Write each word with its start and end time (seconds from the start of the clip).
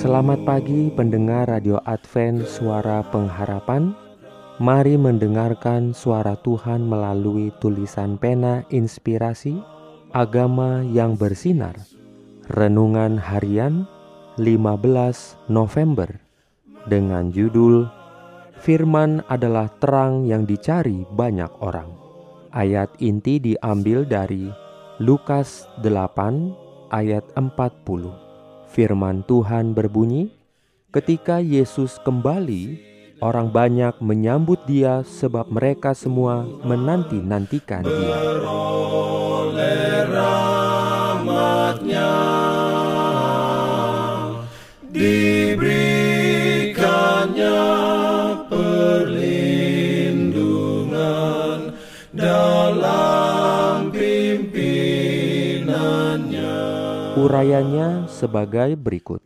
Selamat 0.00 0.40
pagi 0.48 0.88
pendengar 0.88 1.52
Radio 1.52 1.76
Advent 1.84 2.48
Suara 2.48 3.04
Pengharapan. 3.04 3.92
Mari 4.56 4.96
mendengarkan 4.96 5.92
suara 5.92 6.40
Tuhan 6.40 6.88
melalui 6.88 7.52
tulisan 7.60 8.16
pena 8.16 8.64
inspirasi 8.72 9.60
Agama 10.16 10.80
yang 10.88 11.20
bersinar. 11.20 11.76
Renungan 12.48 13.20
harian 13.20 13.84
15 14.40 15.52
November 15.52 16.08
Dengan 16.88 17.28
judul 17.28 17.84
Firman 18.56 19.20
adalah 19.28 19.68
terang 19.84 20.24
yang 20.24 20.48
dicari 20.48 21.04
banyak 21.12 21.52
orang. 21.60 21.92
Ayat 22.56 22.88
inti 23.04 23.36
diambil 23.36 24.08
dari 24.08 24.48
Lukas 24.96 25.68
8 25.84 26.88
ayat 26.88 27.28
40 27.36 28.29
Firman 28.70 29.26
Tuhan 29.26 29.74
berbunyi, 29.74 30.30
"Ketika 30.94 31.42
Yesus 31.42 31.98
kembali, 32.06 32.78
orang 33.18 33.50
banyak 33.50 33.98
menyambut 33.98 34.62
Dia 34.70 35.02
sebab 35.02 35.50
mereka 35.50 35.90
semua 35.90 36.46
menanti-nantikan 36.62 37.82
Dia." 37.82 38.18
Urayanya 57.20 58.08
sebagai 58.08 58.80
berikut. 58.80 59.20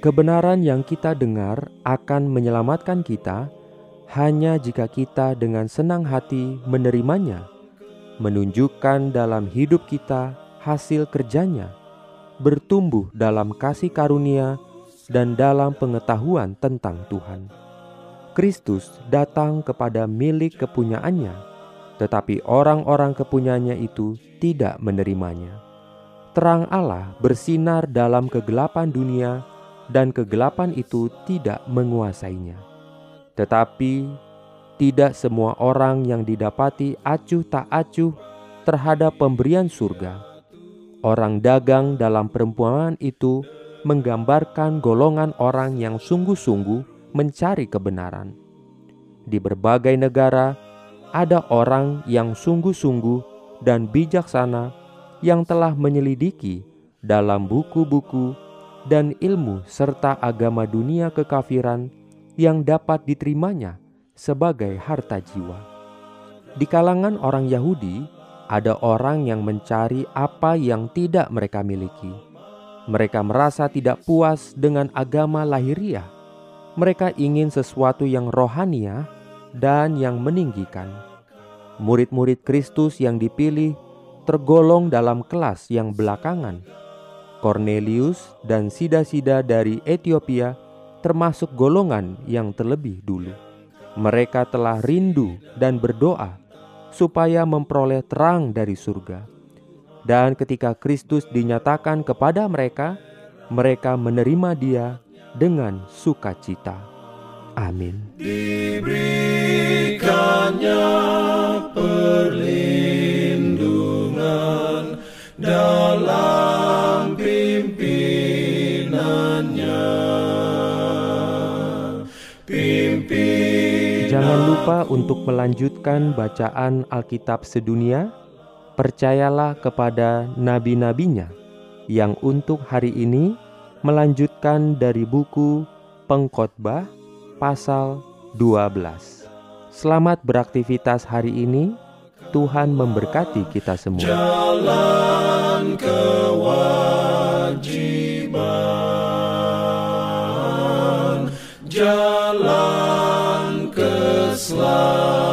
Kebenaran 0.00 0.64
yang 0.64 0.80
kita 0.80 1.12
dengar 1.12 1.68
akan 1.84 2.24
menyelamatkan 2.24 3.04
kita 3.04 3.52
hanya 4.16 4.56
jika 4.56 4.88
kita 4.88 5.36
dengan 5.36 5.68
senang 5.68 6.08
hati 6.08 6.56
menerimanya, 6.64 7.44
menunjukkan 8.16 9.12
dalam 9.12 9.44
hidup 9.44 9.84
kita 9.84 10.40
hasil 10.64 11.04
kerjanya, 11.12 11.68
bertumbuh 12.40 13.12
dalam 13.12 13.52
kasih 13.52 13.92
karunia 13.92 14.56
dan 15.12 15.36
dalam 15.36 15.76
pengetahuan 15.76 16.56
tentang 16.64 17.04
Tuhan. 17.12 17.52
Kristus 18.32 18.88
datang 19.12 19.60
kepada 19.60 20.08
milik 20.08 20.56
kepunyaannya, 20.64 21.36
tetapi 22.00 22.40
orang-orang 22.48 23.12
kepunyaannya 23.12 23.84
itu 23.84 24.16
tidak 24.40 24.80
menerimanya 24.80 25.65
terang 26.36 26.68
Allah 26.68 27.16
bersinar 27.16 27.88
dalam 27.88 28.28
kegelapan 28.28 28.92
dunia, 28.92 29.40
dan 29.88 30.12
kegelapan 30.12 30.76
itu 30.76 31.08
tidak 31.24 31.64
menguasainya. 31.64 32.60
Tetapi 33.32 34.04
tidak 34.76 35.16
semua 35.16 35.56
orang 35.56 36.04
yang 36.04 36.28
didapati 36.28 37.00
acuh 37.00 37.40
tak 37.48 37.64
acuh 37.72 38.12
terhadap 38.68 39.16
pemberian 39.16 39.72
surga. 39.72 40.20
Orang 41.00 41.40
dagang 41.40 41.96
dalam 41.96 42.28
perempuan 42.28 43.00
itu 43.00 43.40
menggambarkan 43.88 44.84
golongan 44.84 45.32
orang 45.40 45.80
yang 45.80 45.96
sungguh-sungguh 45.96 47.14
mencari 47.16 47.64
kebenaran. 47.64 48.36
Di 49.24 49.40
berbagai 49.40 49.96
negara 49.96 50.52
ada 51.16 51.48
orang 51.48 52.04
yang 52.04 52.36
sungguh-sungguh 52.36 53.24
dan 53.64 53.88
bijaksana 53.88 54.84
yang 55.24 55.44
telah 55.46 55.72
menyelidiki 55.72 56.66
dalam 57.00 57.46
buku-buku 57.46 58.36
dan 58.86 59.14
ilmu 59.18 59.66
serta 59.66 60.18
agama 60.22 60.66
dunia 60.66 61.10
kekafiran 61.10 61.90
yang 62.38 62.62
dapat 62.62 63.02
diterimanya 63.08 63.80
sebagai 64.14 64.76
harta 64.80 65.18
jiwa. 65.20 65.58
Di 66.56 66.64
kalangan 66.64 67.20
orang 67.20 67.48
Yahudi, 67.52 68.08
ada 68.48 68.78
orang 68.80 69.26
yang 69.26 69.42
mencari 69.42 70.06
apa 70.14 70.54
yang 70.56 70.88
tidak 70.94 71.28
mereka 71.28 71.60
miliki. 71.60 72.14
Mereka 72.86 73.20
merasa 73.26 73.66
tidak 73.66 74.06
puas 74.06 74.54
dengan 74.54 74.88
agama 74.94 75.42
lahiriah. 75.42 76.06
Mereka 76.78 77.18
ingin 77.18 77.50
sesuatu 77.50 78.06
yang 78.06 78.30
rohania 78.30 79.10
dan 79.50 79.98
yang 79.98 80.22
meninggikan. 80.22 80.88
Murid-murid 81.82 82.40
Kristus 82.46 83.02
yang 83.02 83.18
dipilih 83.18 83.74
tergolong 84.26 84.90
dalam 84.90 85.22
kelas 85.22 85.70
yang 85.70 85.94
belakangan. 85.94 86.66
Cornelius 87.38 88.34
dan 88.42 88.68
sida-sida 88.68 89.40
dari 89.46 89.78
Ethiopia 89.86 90.58
termasuk 91.06 91.54
golongan 91.54 92.18
yang 92.26 92.50
terlebih 92.50 92.98
dulu. 93.06 93.30
Mereka 93.94 94.50
telah 94.50 94.82
rindu 94.82 95.38
dan 95.54 95.78
berdoa 95.78 96.36
supaya 96.90 97.46
memperoleh 97.46 98.02
terang 98.02 98.50
dari 98.50 98.74
surga. 98.74 99.22
Dan 100.02 100.34
ketika 100.34 100.74
Kristus 100.74 101.26
dinyatakan 101.30 102.02
kepada 102.02 102.50
mereka, 102.50 102.98
mereka 103.46 103.94
menerima 103.94 104.50
Dia 104.58 104.86
dengan 105.38 105.86
sukacita. 105.86 106.78
Amin. 107.56 108.12
Diberikannya 108.18 109.35
dalam 115.66 117.18
pimpinannya. 117.18 119.82
Pimpin 122.46 124.06
Jangan 124.06 124.38
lupa 124.46 124.86
untuk 124.86 125.26
melanjutkan 125.26 126.14
bacaan 126.14 126.86
Alkitab 126.94 127.42
sedunia. 127.42 128.14
Percayalah 128.76 129.56
kepada 129.56 130.28
nabi-nabinya 130.36 131.32
yang 131.88 132.12
untuk 132.20 132.60
hari 132.68 132.92
ini 132.92 133.32
melanjutkan 133.80 134.76
dari 134.76 135.08
buku 135.08 135.64
Pengkhotbah 136.04 136.84
pasal 137.40 138.04
12. 138.36 139.32
Selamat 139.72 140.20
beraktivitas 140.20 141.08
hari 141.08 141.32
ini. 141.32 141.72
Tuhan 142.36 142.76
memberkati 142.76 143.48
kita 143.48 143.80
semua. 143.80 144.04
Jalan 144.04 145.25
kewajiban, 145.74 147.66
jalan 151.66 153.74
keselamatan. 153.74 155.25